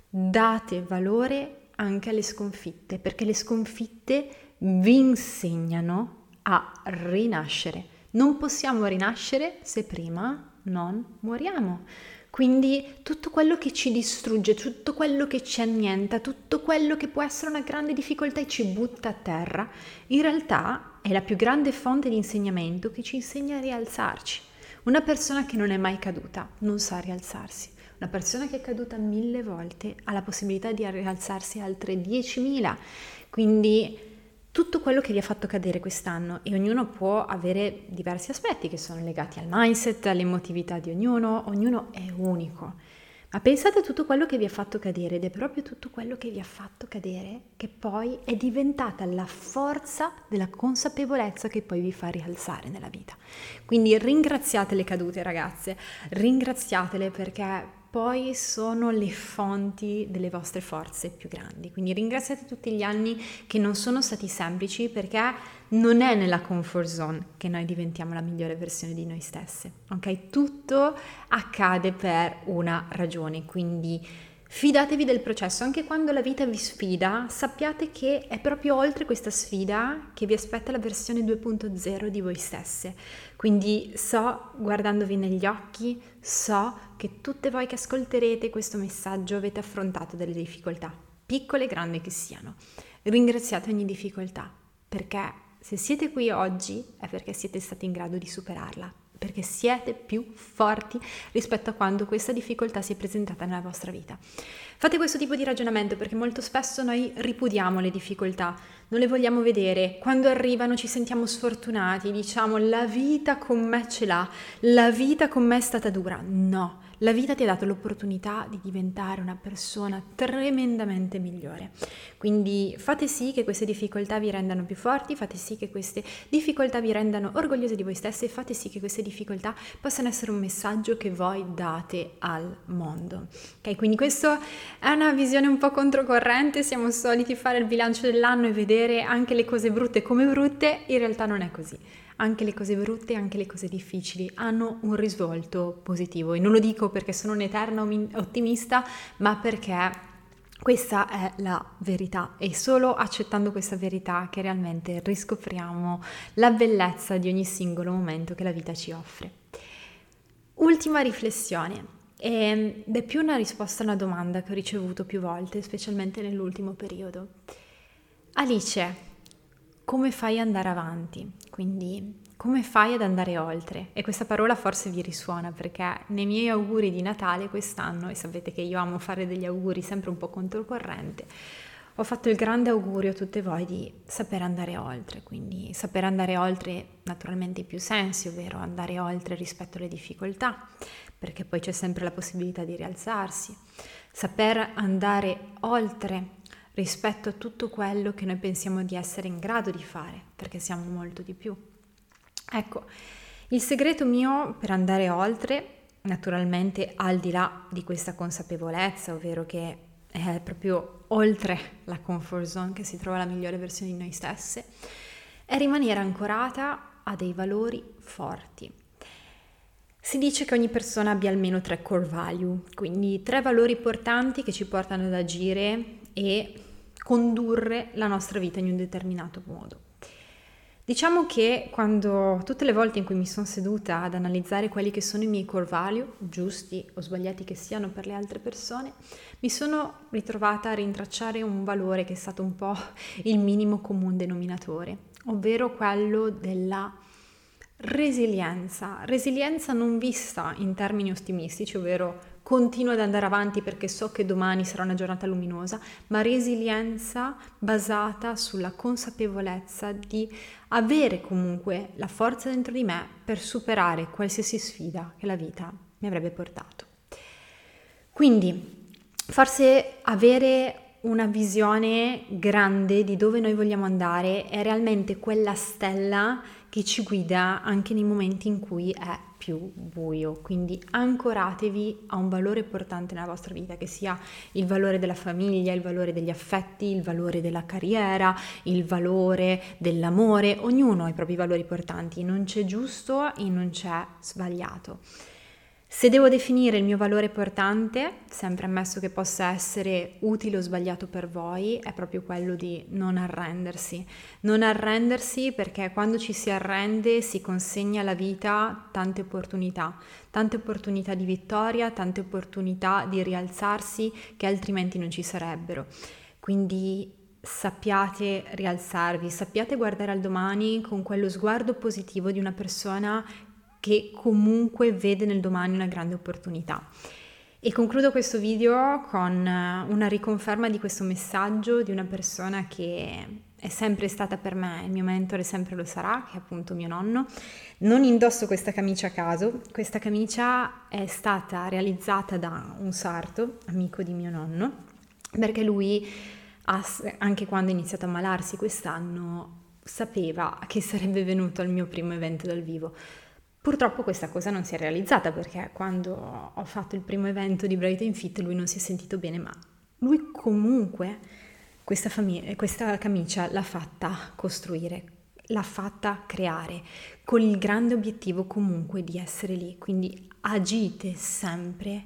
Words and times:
date 0.09 0.81
valore 0.81 1.69
anche 1.75 2.09
alle 2.09 2.21
sconfitte, 2.21 2.99
perché 2.99 3.23
le 3.23 3.33
sconfitte 3.33 4.55
vi 4.57 4.97
insegnano 4.97 6.25
a 6.41 6.69
rinascere. 6.83 7.95
Non 8.09 8.35
possiamo 8.37 8.85
rinascere 8.87 9.59
se 9.61 9.85
prima 9.85 10.51
non 10.67 11.03
moriamo. 11.21 11.85
Quindi 12.29 12.95
tutto 13.01 13.29
quello 13.29 13.57
che 13.57 13.71
ci 13.71 13.91
distrugge, 13.91 14.53
tutto 14.53 14.93
quello 14.93 15.25
che 15.25 15.41
ci 15.41 15.61
annienta, 15.61 16.19
tutto 16.19 16.61
quello 16.61 16.95
che 16.95 17.07
può 17.07 17.23
essere 17.23 17.49
una 17.49 17.61
grande 17.61 17.93
difficoltà 17.93 18.41
e 18.41 18.47
ci 18.47 18.63
butta 18.65 19.09
a 19.09 19.13
terra, 19.13 19.67
in 20.07 20.21
realtà 20.21 20.99
è 21.01 21.11
la 21.11 21.21
più 21.21 21.35
grande 21.35 21.71
fonte 21.71 22.09
di 22.09 22.15
insegnamento 22.15 22.91
che 22.91 23.01
ci 23.01 23.15
insegna 23.15 23.57
a 23.57 23.61
rialzarci. 23.61 24.41
Una 24.83 25.01
persona 25.01 25.45
che 25.45 25.57
non 25.57 25.71
è 25.71 25.77
mai 25.77 25.97
caduta 25.97 26.47
non 26.59 26.79
sa 26.79 26.99
rialzarsi. 26.99 27.71
Una 27.99 28.09
persona 28.09 28.47
che 28.47 28.57
è 28.57 28.61
caduta 28.61 28.97
mille 28.97 29.41
volte 29.41 29.95
ha 30.03 30.11
la 30.11 30.21
possibilità 30.21 30.71
di 30.71 30.87
rialzarsi 30.87 31.59
altre 31.59 31.99
diecimila. 31.99 32.77
Quindi 33.29 33.97
tutto 34.57 34.79
quello 34.79 35.01
che 35.01 35.13
vi 35.13 35.19
ha 35.19 35.21
fatto 35.21 35.45
cadere 35.45 35.79
quest'anno 35.79 36.39
e 36.41 36.55
ognuno 36.55 36.87
può 36.87 37.23
avere 37.23 37.83
diversi 37.89 38.31
aspetti 38.31 38.67
che 38.67 38.77
sono 38.77 39.03
legati 39.03 39.37
al 39.37 39.45
mindset, 39.47 40.07
all'emotività 40.07 40.79
di 40.79 40.89
ognuno, 40.89 41.43
ognuno 41.45 41.89
è 41.91 42.11
unico. 42.15 42.73
Ma 43.29 43.39
pensate 43.39 43.77
a 43.77 43.81
tutto 43.83 44.03
quello 44.03 44.25
che 44.25 44.39
vi 44.39 44.45
ha 44.45 44.49
fatto 44.49 44.79
cadere 44.79 45.17
ed 45.17 45.25
è 45.25 45.29
proprio 45.29 45.61
tutto 45.61 45.91
quello 45.91 46.17
che 46.17 46.31
vi 46.31 46.39
ha 46.39 46.43
fatto 46.43 46.87
cadere 46.89 47.41
che 47.55 47.67
poi 47.67 48.17
è 48.23 48.33
diventata 48.35 49.05
la 49.05 49.27
forza 49.27 50.11
della 50.27 50.47
consapevolezza 50.47 51.49
che 51.49 51.61
poi 51.61 51.79
vi 51.79 51.93
fa 51.93 52.07
rialzare 52.07 52.67
nella 52.69 52.89
vita. 52.89 53.15
Quindi 53.63 53.95
ringraziate 53.95 54.73
le 54.73 54.83
cadute 54.83 55.21
ragazze, 55.21 55.77
ringraziatele 56.09 57.11
perché 57.11 57.76
poi 57.97 58.35
sono 58.35 58.91
le 58.91 59.09
fonti 59.09 60.05
delle 60.11 60.29
vostre 60.29 60.61
forze 60.61 61.09
più 61.09 61.27
grandi. 61.29 61.71
Quindi 61.71 61.93
ringraziate 61.93 62.45
tutti 62.45 62.71
gli 62.71 62.83
anni 62.83 63.19
che 63.47 63.57
non 63.57 63.73
sono 63.73 64.03
stati 64.03 64.27
semplici 64.27 64.87
perché 64.87 65.33
non 65.69 66.01
è 66.01 66.13
nella 66.13 66.41
comfort 66.41 66.85
zone 66.85 67.25
che 67.37 67.47
noi 67.47 67.65
diventiamo 67.65 68.13
la 68.13 68.21
migliore 68.21 68.55
versione 68.55 68.93
di 68.93 69.03
noi 69.07 69.19
stesse. 69.19 69.71
Ok? 69.89 70.29
Tutto 70.29 70.95
accade 71.29 71.91
per 71.91 72.41
una 72.43 72.85
ragione, 72.89 73.45
quindi 73.45 73.99
Fidatevi 74.49 75.03
del 75.03 75.19
processo, 75.19 75.65
anche 75.65 75.83
quando 75.83 76.13
la 76.13 76.21
vita 76.21 76.45
vi 76.45 76.57
sfida, 76.57 77.27
sappiate 77.29 77.91
che 77.91 78.27
è 78.27 78.39
proprio 78.39 78.75
oltre 78.75 79.03
questa 79.03 79.29
sfida 79.29 80.11
che 80.13 80.25
vi 80.25 80.33
aspetta 80.33 80.71
la 80.71 80.79
versione 80.79 81.19
2.0 81.19 82.07
di 82.07 82.21
voi 82.21 82.35
stesse. 82.35 82.95
Quindi 83.35 83.91
so, 83.95 84.51
guardandovi 84.55 85.17
negli 85.17 85.45
occhi, 85.45 86.01
so 86.21 86.77
che 86.95 87.19
tutte 87.19 87.51
voi 87.51 87.67
che 87.67 87.75
ascolterete 87.75 88.49
questo 88.49 88.77
messaggio 88.77 89.35
avete 89.35 89.59
affrontato 89.59 90.15
delle 90.15 90.33
difficoltà, 90.33 90.93
piccole 91.25 91.65
e 91.65 91.67
grandi 91.67 91.99
che 91.99 92.09
siano. 92.09 92.55
Ringraziate 93.03 93.69
ogni 93.69 93.85
difficoltà, 93.85 94.49
perché 94.87 95.33
se 95.59 95.75
siete 95.75 96.09
qui 96.09 96.29
oggi 96.29 96.83
è 96.97 97.09
perché 97.09 97.33
siete 97.33 97.59
stati 97.59 97.85
in 97.85 97.91
grado 97.91 98.17
di 98.17 98.27
superarla 98.27 98.93
perché 99.17 99.41
siete 99.41 99.93
più 99.93 100.25
forti 100.33 100.99
rispetto 101.31 101.69
a 101.69 101.73
quando 101.73 102.05
questa 102.05 102.31
difficoltà 102.31 102.81
si 102.81 102.93
è 102.93 102.95
presentata 102.95 103.45
nella 103.45 103.61
vostra 103.61 103.91
vita. 103.91 104.17
Fate 104.79 104.97
questo 104.97 105.17
tipo 105.17 105.35
di 105.35 105.43
ragionamento 105.43 105.95
perché 105.95 106.15
molto 106.15 106.39
spesso 106.39 106.83
noi 106.83 107.11
ripudiamo 107.15 107.79
le 107.79 107.89
difficoltà, 107.89 108.55
non 108.89 108.99
le 108.99 109.07
vogliamo 109.07 109.41
vedere, 109.41 109.97
quando 109.99 110.27
arrivano 110.27 110.75
ci 110.75 110.87
sentiamo 110.87 111.25
sfortunati, 111.25 112.11
diciamo 112.11 112.57
la 112.57 112.85
vita 112.85 113.37
con 113.37 113.67
me 113.67 113.89
ce 113.89 114.05
l'ha, 114.05 114.29
la 114.59 114.91
vita 114.91 115.27
con 115.27 115.45
me 115.45 115.57
è 115.57 115.61
stata 115.61 115.89
dura. 115.89 116.21
No, 116.23 116.81
la 116.99 117.11
vita 117.11 117.35
ti 117.35 117.43
ha 117.43 117.47
dato 117.47 117.65
l'opportunità 117.65 118.47
di 118.49 118.59
diventare 118.61 119.21
una 119.21 119.37
persona 119.39 120.01
tremendamente 120.15 121.19
migliore. 121.19 121.71
Quindi 122.17 122.75
fate 122.77 123.07
sì 123.07 123.33
che 123.33 123.43
queste 123.43 123.65
difficoltà 123.65 124.19
vi 124.19 124.31
rendano 124.31 124.65
più 124.65 124.75
forti, 124.75 125.15
fate 125.15 125.37
sì 125.37 125.57
che 125.57 125.69
queste 125.69 126.03
difficoltà 126.29 126.79
vi 126.81 126.91
rendano 126.91 127.31
orgogliosi 127.35 127.75
di 127.75 127.83
voi 127.83 127.95
stessi 127.95 128.25
e 128.25 128.29
fate 128.29 128.53
sì 128.53 128.69
che 128.69 128.79
queste 128.79 129.01
difficoltà 129.01 129.53
possano 129.79 130.07
essere 130.07 130.31
un 130.31 130.39
messaggio 130.39 130.97
che 130.97 131.11
voi 131.11 131.45
date 131.53 132.13
al 132.19 132.57
mondo. 132.65 133.27
Ok, 133.59 133.75
quindi 133.75 133.95
questa 133.95 134.39
è 134.79 134.89
una 134.89 135.11
visione 135.11 135.47
un 135.47 135.57
po' 135.57 135.71
controcorrente, 135.71 136.63
siamo 136.63 136.89
soliti 136.91 137.35
fare 137.35 137.59
il 137.59 137.65
bilancio 137.65 138.01
dell'anno 138.01 138.47
e 138.47 138.51
vedere 138.51 139.01
anche 139.01 139.33
le 139.33 139.45
cose 139.45 139.71
brutte 139.71 140.01
come 140.01 140.25
brutte, 140.25 140.83
in 140.87 140.97
realtà 140.97 141.25
non 141.25 141.41
è 141.41 141.51
così 141.51 141.77
anche 142.17 142.43
le 142.43 142.53
cose 142.53 142.75
brutte, 142.75 143.15
anche 143.15 143.37
le 143.37 143.45
cose 143.45 143.67
difficili 143.67 144.29
hanno 144.35 144.79
un 144.81 144.95
risvolto 144.95 145.79
positivo 145.83 146.33
e 146.33 146.39
non 146.39 146.51
lo 146.51 146.59
dico 146.59 146.89
perché 146.89 147.13
sono 147.13 147.33
un'eterna 147.33 147.81
ottimista, 148.15 148.85
ma 149.17 149.35
perché 149.37 150.15
questa 150.59 151.07
è 151.07 151.33
la 151.37 151.63
verità 151.79 152.33
e 152.37 152.53
solo 152.55 152.95
accettando 152.95 153.51
questa 153.51 153.75
verità 153.75 154.27
che 154.31 154.41
realmente 154.41 155.01
riscopriamo 155.03 156.01
la 156.35 156.51
bellezza 156.51 157.17
di 157.17 157.29
ogni 157.29 157.45
singolo 157.45 157.91
momento 157.91 158.33
che 158.33 158.43
la 158.43 158.51
vita 158.51 158.73
ci 158.73 158.91
offre. 158.91 159.31
Ultima 160.55 161.01
riflessione 161.01 161.95
ed 162.19 162.83
è 162.91 163.03
più 163.03 163.21
una 163.21 163.35
risposta 163.35 163.83
a 163.83 163.85
una 163.85 163.95
domanda 163.95 164.41
che 164.41 164.51
ho 164.51 164.55
ricevuto 164.55 165.05
più 165.05 165.19
volte, 165.19 165.61
specialmente 165.61 166.23
nell'ultimo 166.23 166.71
periodo. 166.71 167.27
Alice, 168.33 168.95
come 169.87 170.11
fai 170.11 170.37
ad 170.37 170.47
andare 170.47 170.67
avanti? 170.67 171.31
Quindi 171.49 172.19
come 172.35 172.61
fai 172.61 172.95
ad 172.95 173.01
andare 173.01 173.37
oltre? 173.37 173.91
E 173.93 174.03
questa 174.03 174.25
parola 174.25 174.53
forse 174.53 174.89
vi 174.89 175.01
risuona 175.01 175.53
perché 175.53 176.01
nei 176.07 176.25
miei 176.25 176.49
auguri 176.49 176.91
di 176.91 177.01
Natale 177.01 177.47
quest'anno, 177.47 178.09
e 178.09 178.13
sapete 178.13 178.51
che 178.51 178.59
io 178.59 178.79
amo 178.79 178.99
fare 178.99 179.25
degli 179.25 179.45
auguri 179.45 179.81
sempre 179.81 180.09
un 180.09 180.17
po' 180.17 180.27
controcorrente, 180.27 181.25
ho 181.95 182.03
fatto 182.03 182.27
il 182.27 182.35
grande 182.35 182.69
augurio 182.69 183.11
a 183.11 183.13
tutte 183.13 183.41
voi 183.41 183.63
di 183.63 183.93
saper 184.05 184.41
andare 184.41 184.75
oltre, 184.75 185.23
quindi 185.23 185.73
saper 185.73 186.03
andare 186.03 186.35
oltre 186.35 186.87
naturalmente 187.03 187.61
in 187.61 187.67
più 187.67 187.79
sensi, 187.79 188.27
ovvero 188.27 188.57
andare 188.57 188.99
oltre 188.99 189.35
rispetto 189.35 189.77
alle 189.77 189.87
difficoltà, 189.87 190.67
perché 191.17 191.45
poi 191.45 191.61
c'è 191.61 191.71
sempre 191.71 192.03
la 192.03 192.11
possibilità 192.11 192.65
di 192.65 192.75
rialzarsi, 192.75 193.55
saper 194.11 194.71
andare 194.73 195.53
oltre 195.61 196.35
rispetto 196.77 197.29
a 197.29 197.31
tutto 197.31 197.69
quello 197.69 198.13
che 198.13 198.25
noi 198.25 198.35
pensiamo 198.35 198.83
di 198.83 198.95
essere 198.95 199.27
in 199.27 199.39
grado 199.39 199.71
di 199.71 199.83
fare, 199.83 200.21
perché 200.35 200.59
siamo 200.59 200.83
molto 200.83 201.23
di 201.23 201.33
più. 201.33 201.55
Ecco, 202.51 202.85
il 203.47 203.61
segreto 203.61 204.05
mio 204.05 204.55
per 204.59 204.69
andare 204.69 205.09
oltre, 205.09 205.85
naturalmente 206.01 206.93
al 206.95 207.17
di 207.17 207.31
là 207.31 207.65
di 207.71 207.83
questa 207.83 208.13
consapevolezza, 208.13 209.13
ovvero 209.13 209.43
che 209.47 209.77
è 210.11 210.39
proprio 210.43 211.05
oltre 211.07 211.79
la 211.85 211.99
comfort 211.99 212.45
zone 212.45 212.73
che 212.73 212.83
si 212.83 212.97
trova 212.97 213.17
la 213.17 213.25
migliore 213.25 213.57
versione 213.57 213.91
di 213.91 213.97
noi 213.97 214.11
stesse, 214.11 214.65
è 215.45 215.57
rimanere 215.57 215.99
ancorata 215.99 217.01
a 217.01 217.15
dei 217.15 217.33
valori 217.33 217.83
forti. 217.97 218.71
Si 219.99 220.19
dice 220.19 220.45
che 220.45 220.53
ogni 220.53 220.69
persona 220.69 221.09
abbia 221.09 221.31
almeno 221.31 221.59
tre 221.59 221.81
core 221.81 222.05
value, 222.05 222.59
quindi 222.75 223.23
tre 223.23 223.41
valori 223.41 223.75
portanti 223.77 224.43
che 224.43 224.51
ci 224.51 224.67
portano 224.67 225.07
ad 225.07 225.13
agire 225.13 225.95
e 226.13 226.61
condurre 227.03 227.89
la 227.93 228.07
nostra 228.07 228.39
vita 228.39 228.59
in 228.59 228.67
un 228.67 228.77
determinato 228.77 229.41
modo. 229.45 229.85
Diciamo 230.87 231.25
che 231.25 231.67
quando 231.69 232.39
tutte 232.45 232.63
le 232.63 232.71
volte 232.71 232.99
in 232.99 233.03
cui 233.03 233.15
mi 233.15 233.25
sono 233.25 233.45
seduta 233.45 234.03
ad 234.03 234.13
analizzare 234.13 234.69
quelli 234.69 234.89
che 234.89 235.01
sono 235.01 235.23
i 235.23 235.27
miei 235.27 235.43
core 235.43 235.65
value, 235.65 236.13
giusti 236.17 236.89
o 236.93 237.01
sbagliati 237.01 237.43
che 237.43 237.55
siano 237.55 237.89
per 237.89 238.05
le 238.05 238.13
altre 238.13 238.39
persone, 238.39 238.93
mi 239.39 239.49
sono 239.49 240.05
ritrovata 240.11 240.69
a 240.69 240.75
rintracciare 240.75 241.41
un 241.41 241.65
valore 241.65 242.05
che 242.05 242.13
è 242.13 242.15
stato 242.15 242.41
un 242.41 242.55
po' 242.55 242.73
il 243.23 243.37
minimo 243.37 243.79
comune 243.79 244.15
denominatore, 244.15 244.97
ovvero 245.25 245.75
quello 245.75 246.29
della 246.29 246.89
resilienza. 247.79 248.99
Resilienza 249.03 249.73
non 249.73 249.97
vista 249.97 250.53
in 250.55 250.73
termini 250.73 251.11
ottimistici, 251.11 251.75
ovvero 251.75 252.36
continuo 252.47 252.93
ad 252.93 253.01
andare 253.01 253.25
avanti 253.25 253.61
perché 253.61 253.89
so 253.89 254.09
che 254.09 254.23
domani 254.23 254.63
sarà 254.63 254.83
una 254.83 254.93
giornata 254.93 255.27
luminosa, 255.27 255.81
ma 256.07 256.21
resilienza 256.21 257.35
basata 257.59 258.37
sulla 258.37 258.71
consapevolezza 258.71 259.91
di 259.91 260.33
avere 260.69 261.19
comunque 261.19 261.89
la 261.95 262.07
forza 262.07 262.49
dentro 262.49 262.71
di 262.71 262.85
me 262.85 263.05
per 263.25 263.37
superare 263.37 264.07
qualsiasi 264.09 264.59
sfida 264.59 265.13
che 265.17 265.25
la 265.25 265.35
vita 265.35 265.73
mi 265.97 266.07
avrebbe 266.07 266.29
portato. 266.29 266.85
Quindi, 268.11 268.93
forse 269.11 269.95
avere 270.03 270.99
una 271.01 271.25
visione 271.25 272.23
grande 272.29 273.03
di 273.03 273.17
dove 273.17 273.41
noi 273.41 273.55
vogliamo 273.55 273.83
andare 273.83 274.45
è 274.45 274.63
realmente 274.63 275.17
quella 275.17 275.53
stella 275.53 276.41
che 276.69 276.85
ci 276.85 277.03
guida 277.03 277.61
anche 277.61 277.93
nei 277.93 278.05
momenti 278.05 278.47
in 278.47 278.61
cui 278.61 278.91
è 278.91 279.26
più 279.37 279.71
buio. 279.73 280.39
Quindi 280.41 280.81
ancoratevi 280.91 282.05
a 282.07 282.17
un 282.17 282.29
valore 282.29 282.61
importante 282.61 283.13
nella 283.13 283.27
vostra 283.27 283.53
vita, 283.53 283.77
che 283.77 283.85
sia 283.85 284.19
il 284.53 284.65
valore 284.65 284.99
della 284.99 285.13
famiglia, 285.13 285.73
il 285.73 285.81
valore 285.81 286.11
degli 286.11 286.29
affetti, 286.29 286.87
il 286.87 287.01
valore 287.01 287.39
della 287.41 287.65
carriera, 287.65 288.35
il 288.63 288.83
valore 288.83 289.61
dell'amore. 289.77 290.57
Ognuno 290.59 291.05
ha 291.05 291.09
i 291.09 291.13
propri 291.13 291.35
valori 291.35 291.63
portanti, 291.63 292.23
non 292.23 292.43
c'è 292.43 292.65
giusto 292.65 293.35
e 293.35 293.43
non 293.49 293.69
c'è 293.69 294.05
sbagliato. 294.19 294.99
Se 295.89 296.09
devo 296.09 296.27
definire 296.27 296.77
il 296.77 296.83
mio 296.83 296.97
valore 296.97 297.29
portante, 297.29 298.17
sempre 298.29 298.65
ammesso 298.65 298.99
che 298.99 299.09
possa 299.09 299.51
essere 299.51 300.17
utile 300.19 300.57
o 300.57 300.61
sbagliato 300.61 301.07
per 301.07 301.29
voi, 301.29 301.77
è 301.77 301.93
proprio 301.93 302.23
quello 302.23 302.55
di 302.55 302.85
non 302.89 303.15
arrendersi. 303.15 304.05
Non 304.41 304.63
arrendersi 304.63 305.53
perché 305.53 305.91
quando 305.93 306.17
ci 306.17 306.33
si 306.33 306.49
arrende 306.49 307.21
si 307.21 307.39
consegna 307.39 308.01
alla 308.01 308.15
vita 308.15 308.89
tante 308.91 309.21
opportunità, 309.21 309.97
tante 310.29 310.57
opportunità 310.57 311.15
di 311.15 311.23
vittoria, 311.23 311.89
tante 311.89 312.19
opportunità 312.19 313.07
di 313.09 313.23
rialzarsi 313.23 314.11
che 314.35 314.45
altrimenti 314.45 314.99
non 314.99 315.09
ci 315.09 315.23
sarebbero. 315.23 315.87
Quindi 316.39 317.11
sappiate 317.41 318.43
rialzarvi, 318.51 319.29
sappiate 319.29 319.77
guardare 319.77 320.11
al 320.11 320.19
domani 320.19 320.81
con 320.81 321.01
quello 321.01 321.29
sguardo 321.29 321.73
positivo 321.75 322.29
di 322.31 322.39
una 322.39 322.51
persona 322.51 323.25
che 323.79 324.11
comunque 324.13 324.91
vede 324.91 325.25
nel 325.25 325.39
domani 325.39 325.75
una 325.75 325.87
grande 325.87 326.15
opportunità. 326.15 326.87
E 327.59 327.73
concludo 327.73 328.11
questo 328.11 328.37
video 328.37 329.01
con 329.09 329.45
eh, 329.45 329.85
una 329.89 330.07
riconferma 330.07 330.69
di 330.69 330.79
questo 330.79 331.03
messaggio 331.03 331.81
di 331.81 331.91
una 331.91 332.03
persona 332.03 332.67
che 332.67 333.25
è 333.59 333.67
sempre 333.69 334.07
stata 334.07 334.37
per 334.37 334.53
me 334.53 334.83
il 334.85 334.91
mio 334.91 335.03
mentore, 335.03 335.43
sempre 335.43 335.75
lo 335.75 335.83
sarà, 335.83 336.27
che 336.29 336.35
è 336.35 336.37
appunto 336.37 336.75
mio 336.75 336.87
nonno. 336.87 337.25
Non 337.79 338.03
indosso 338.03 338.45
questa 338.45 338.71
camicia 338.71 339.07
a 339.07 339.09
caso, 339.09 339.61
questa 339.71 339.97
camicia 339.97 340.87
è 340.87 341.07
stata 341.07 341.67
realizzata 341.67 342.37
da 342.37 342.75
un 342.77 342.91
sarto, 342.91 343.57
amico 343.65 344.03
di 344.03 344.13
mio 344.13 344.29
nonno, 344.29 344.85
perché 345.31 345.63
lui, 345.63 346.07
anche 347.17 347.47
quando 347.47 347.71
ha 347.71 347.73
iniziato 347.73 348.05
a 348.05 348.07
ammalarsi 348.07 348.55
quest'anno, 348.55 349.65
sapeva 349.83 350.59
che 350.67 350.79
sarebbe 350.79 351.23
venuto 351.23 351.61
al 351.61 351.69
mio 351.69 351.87
primo 351.87 352.13
evento 352.13 352.45
dal 352.45 352.61
vivo 352.61 352.93
Purtroppo 353.67 354.01
questa 354.01 354.29
cosa 354.29 354.49
non 354.49 354.63
si 354.63 354.75
è 354.75 354.77
realizzata 354.77 355.33
perché 355.33 355.71
quando 355.73 356.51
ho 356.53 356.63
fatto 356.63 356.95
il 356.95 357.01
primo 357.01 357.27
evento 357.27 357.67
di 357.67 357.75
Bright 357.75 358.01
and 358.01 358.13
Fit 358.13 358.39
lui 358.39 358.55
non 358.55 358.65
si 358.65 358.77
è 358.77 358.79
sentito 358.79 359.17
bene, 359.17 359.39
ma 359.39 359.51
lui 359.97 360.31
comunque 360.31 361.19
questa, 361.83 362.07
famiglia, 362.07 362.55
questa 362.55 362.97
camicia 362.97 363.51
l'ha 363.51 363.61
fatta 363.63 364.31
costruire, 364.37 365.03
l'ha 365.47 365.63
fatta 365.63 366.23
creare 366.25 366.81
con 367.25 367.41
il 367.41 367.57
grande 367.57 367.93
obiettivo 367.93 368.45
comunque 368.45 369.03
di 369.03 369.17
essere 369.17 369.55
lì. 369.55 369.77
Quindi 369.77 370.29
agite 370.39 371.13
sempre 371.15 372.05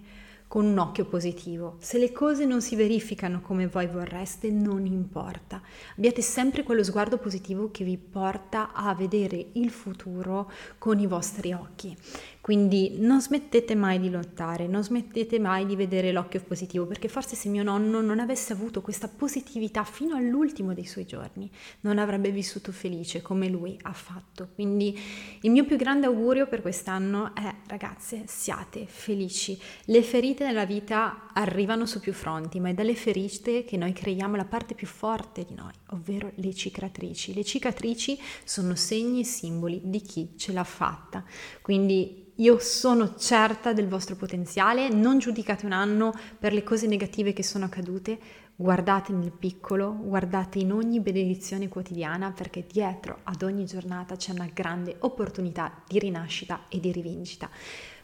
con 0.51 0.65
un 0.65 0.77
occhio 0.79 1.05
positivo. 1.05 1.77
Se 1.79 1.97
le 1.97 2.11
cose 2.11 2.43
non 2.43 2.61
si 2.61 2.75
verificano 2.75 3.39
come 3.39 3.67
voi 3.67 3.87
vorreste, 3.87 4.51
non 4.51 4.85
importa. 4.85 5.61
Abbiate 5.95 6.21
sempre 6.21 6.63
quello 6.63 6.83
sguardo 6.83 7.17
positivo 7.17 7.71
che 7.71 7.85
vi 7.85 7.97
porta 7.97 8.73
a 8.73 8.93
vedere 8.93 9.51
il 9.53 9.69
futuro 9.69 10.51
con 10.77 10.99
i 10.99 11.07
vostri 11.07 11.53
occhi. 11.53 11.95
Quindi 12.41 12.95
non 12.97 13.21
smettete 13.21 13.75
mai 13.75 13.99
di 13.99 14.09
lottare, 14.09 14.65
non 14.65 14.83
smettete 14.83 15.37
mai 15.37 15.67
di 15.67 15.75
vedere 15.75 16.11
l'occhio 16.11 16.41
positivo, 16.41 16.87
perché 16.87 17.07
forse 17.07 17.35
se 17.35 17.49
mio 17.49 17.61
nonno 17.61 18.01
non 18.01 18.19
avesse 18.19 18.51
avuto 18.53 18.81
questa 18.81 19.07
positività 19.07 19.83
fino 19.83 20.15
all'ultimo 20.15 20.73
dei 20.73 20.87
suoi 20.87 21.05
giorni, 21.05 21.49
non 21.81 21.99
avrebbe 21.99 22.31
vissuto 22.31 22.71
felice 22.71 23.21
come 23.21 23.47
lui 23.47 23.77
ha 23.83 23.93
fatto. 23.93 24.49
Quindi 24.55 24.99
il 25.41 25.51
mio 25.51 25.65
più 25.65 25.77
grande 25.77 26.07
augurio 26.07 26.47
per 26.47 26.63
quest'anno 26.63 27.35
è, 27.35 27.53
ragazze, 27.67 28.23
siate 28.25 28.87
felici. 28.87 29.59
Le 29.85 30.01
ferite 30.01 30.43
nella 30.43 30.65
vita 30.65 31.31
arrivano 31.33 31.85
su 31.85 31.99
più 31.99 32.11
fronti, 32.11 32.59
ma 32.59 32.69
è 32.69 32.73
dalle 32.73 32.95
ferite 32.95 33.63
che 33.65 33.77
noi 33.77 33.93
creiamo 33.93 34.35
la 34.35 34.45
parte 34.45 34.73
più 34.73 34.87
forte 34.87 35.45
di 35.45 35.53
noi, 35.53 35.73
ovvero 35.89 36.31
le 36.33 36.53
cicatrici. 36.55 37.35
Le 37.35 37.43
cicatrici 37.43 38.17
sono 38.43 38.73
segni 38.73 39.19
e 39.19 39.25
simboli 39.25 39.79
di 39.83 40.01
chi 40.01 40.33
ce 40.37 40.53
l'ha 40.53 40.63
fatta. 40.63 41.23
Quindi 41.61 42.29
io 42.35 42.59
sono 42.59 43.15
certa 43.15 43.73
del 43.73 43.87
vostro 43.87 44.15
potenziale, 44.15 44.89
non 44.89 45.19
giudicate 45.19 45.65
un 45.65 45.73
anno 45.73 46.13
per 46.39 46.53
le 46.53 46.63
cose 46.63 46.87
negative 46.87 47.33
che 47.33 47.43
sono 47.43 47.65
accadute, 47.65 48.17
guardate 48.55 49.11
nel 49.11 49.31
piccolo, 49.31 49.95
guardate 49.95 50.59
in 50.59 50.71
ogni 50.71 50.99
benedizione 50.99 51.67
quotidiana 51.67 52.31
perché 52.31 52.65
dietro 52.67 53.19
ad 53.23 53.41
ogni 53.41 53.65
giornata 53.65 54.15
c'è 54.15 54.31
una 54.31 54.49
grande 54.53 54.95
opportunità 54.99 55.83
di 55.87 55.99
rinascita 55.99 56.61
e 56.69 56.79
di 56.79 56.91
rivincita. 56.91 57.49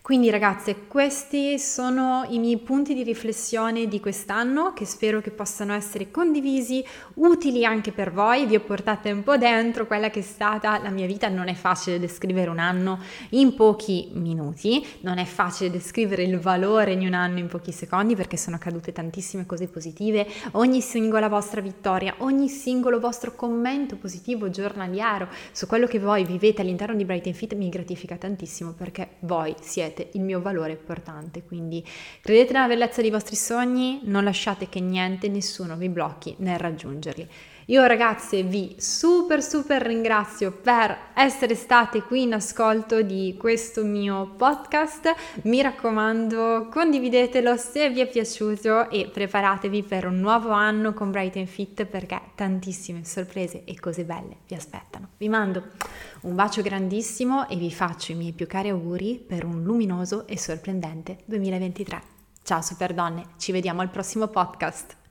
Quindi 0.08 0.30
ragazze, 0.30 0.88
questi 0.88 1.60
sono 1.60 2.26
i 2.30 2.39
miei 2.39 2.56
punti 2.60 2.93
di 2.93 3.04
riflessione 3.04 3.89
di 3.89 4.00
quest'anno 4.00 4.72
che 4.72 4.86
spero 4.86 5.20
che 5.20 5.32
possano 5.32 5.74
essere 5.74 6.12
condivisi, 6.12 6.82
utili 7.15 7.65
anche 7.65 7.91
per 7.91 8.13
voi, 8.13 8.46
vi 8.46 8.56
ho 8.56 8.62
portate 8.62 9.12
un 9.12 9.24
po' 9.24 9.36
dentro 9.36 9.86
quella 9.86 10.10
che 10.10 10.20
è 10.20 10.24
stata 10.24 10.82
la 10.82 10.91
mia 10.91 11.06
vita, 11.06 11.28
non 11.28 11.50
è 11.50 11.54
facile 11.56 12.00
descrivere 12.00 12.50
un 12.50 12.60
anno 12.60 13.00
in 13.32 13.54
pochi 13.54 14.12
minuti, 14.13 14.82
non 15.02 15.17
è 15.17 15.26
facile 15.26 15.70
descrivere 15.70 16.24
il 16.24 16.39
valore 16.39 16.96
di 16.96 17.06
un 17.06 17.13
anno 17.13 17.39
in 17.39 17.48
pochi 17.48 17.74
secondi 17.74 18.15
perché 18.15 18.38
sono 18.38 18.56
accadute 18.56 18.93
tantissime 18.93 19.46
cose 19.46 19.67
positive, 19.67 20.26
ogni 20.52 20.80
singola 20.80 21.28
vostra 21.28 21.60
vittoria, 21.60 22.15
ogni 22.20 22.48
singolo 22.48 23.02
vostro 23.02 23.36
commento 23.36 23.98
positivo 23.98 24.50
giornaliero 24.50 25.28
su 25.52 25.67
quello 25.67 25.86
che 25.86 26.00
voi 26.00 26.24
vivete 26.24 26.62
all'interno 26.62 26.96
di 26.96 27.04
Bright 27.04 27.30
Fit 27.32 27.56
mi 27.56 27.67
gratifica 27.67 28.15
tantissimo 28.15 28.72
perché 28.72 29.15
voi 29.20 29.54
siete 29.60 29.96
siete 29.97 30.10
il 30.13 30.21
mio 30.21 30.41
valore 30.41 30.75
portante. 30.75 31.43
Quindi 31.43 31.83
credete 32.21 32.53
nella 32.53 32.67
bellezza 32.67 33.01
dei 33.01 33.10
vostri 33.10 33.36
sogni, 33.36 34.01
non 34.03 34.23
lasciate 34.23 34.69
che 34.69 34.79
niente, 34.79 35.27
nessuno 35.27 35.75
vi 35.75 35.89
blocchi 35.89 36.36
nel 36.39 36.60
raggiungerli. 36.60 37.27
Io 37.69 37.86
ragazze 37.86 38.43
vi 38.43 38.77
super 38.77 39.43
super 39.43 39.82
ringrazio 39.82 40.53
per 40.53 40.97
essere 41.13 41.53
state 41.53 42.01
qui 42.01 42.21
in 42.21 42.34
ascolto 42.34 43.01
di 43.01 43.36
questo 43.38 43.84
mio 43.84 44.36
podcast. 44.38 45.13
Mi 45.43 45.62
raccomando, 45.62 46.69
condividetelo 46.71 47.58
se 47.58 47.89
vi 47.89 47.99
è 47.99 48.08
piaciuto 48.08 48.89
e 48.89 49.10
preparatevi 49.12 49.84
per 49.84 50.06
un 50.06 50.17
nuovo 50.17 50.51
anno 50.51 50.93
con 50.93 51.12
Bright 51.12 51.43
Fit 51.43 51.84
perché 51.84 52.21
tantissime 52.36 53.03
sorprese 53.03 53.65
e 53.65 53.77
cose 53.77 54.06
belle 54.06 54.38
vi 54.47 54.56
aspettano. 54.56 55.10
Vi 55.17 55.27
mando 55.27 55.63
un 56.21 56.36
bacio 56.36 56.62
grandissimo 56.62 57.49
e 57.49 57.58
vi 57.58 57.69
faccio 57.69 58.13
i 58.13 58.15
miei 58.15 58.32
più 58.32 58.47
cari 58.47 58.69
auguri 58.69 59.21
per 59.27 59.43
un 59.43 59.63
luminoso 59.63 60.25
e 60.25 60.38
sorprendente 60.38 61.17
2023. 61.25 62.01
Ciao 62.43 62.62
super 62.62 62.93
donne, 62.93 63.25
ci 63.36 63.51
vediamo 63.51 63.82
al 63.82 63.89
prossimo 63.89 64.27
podcast. 64.27 65.07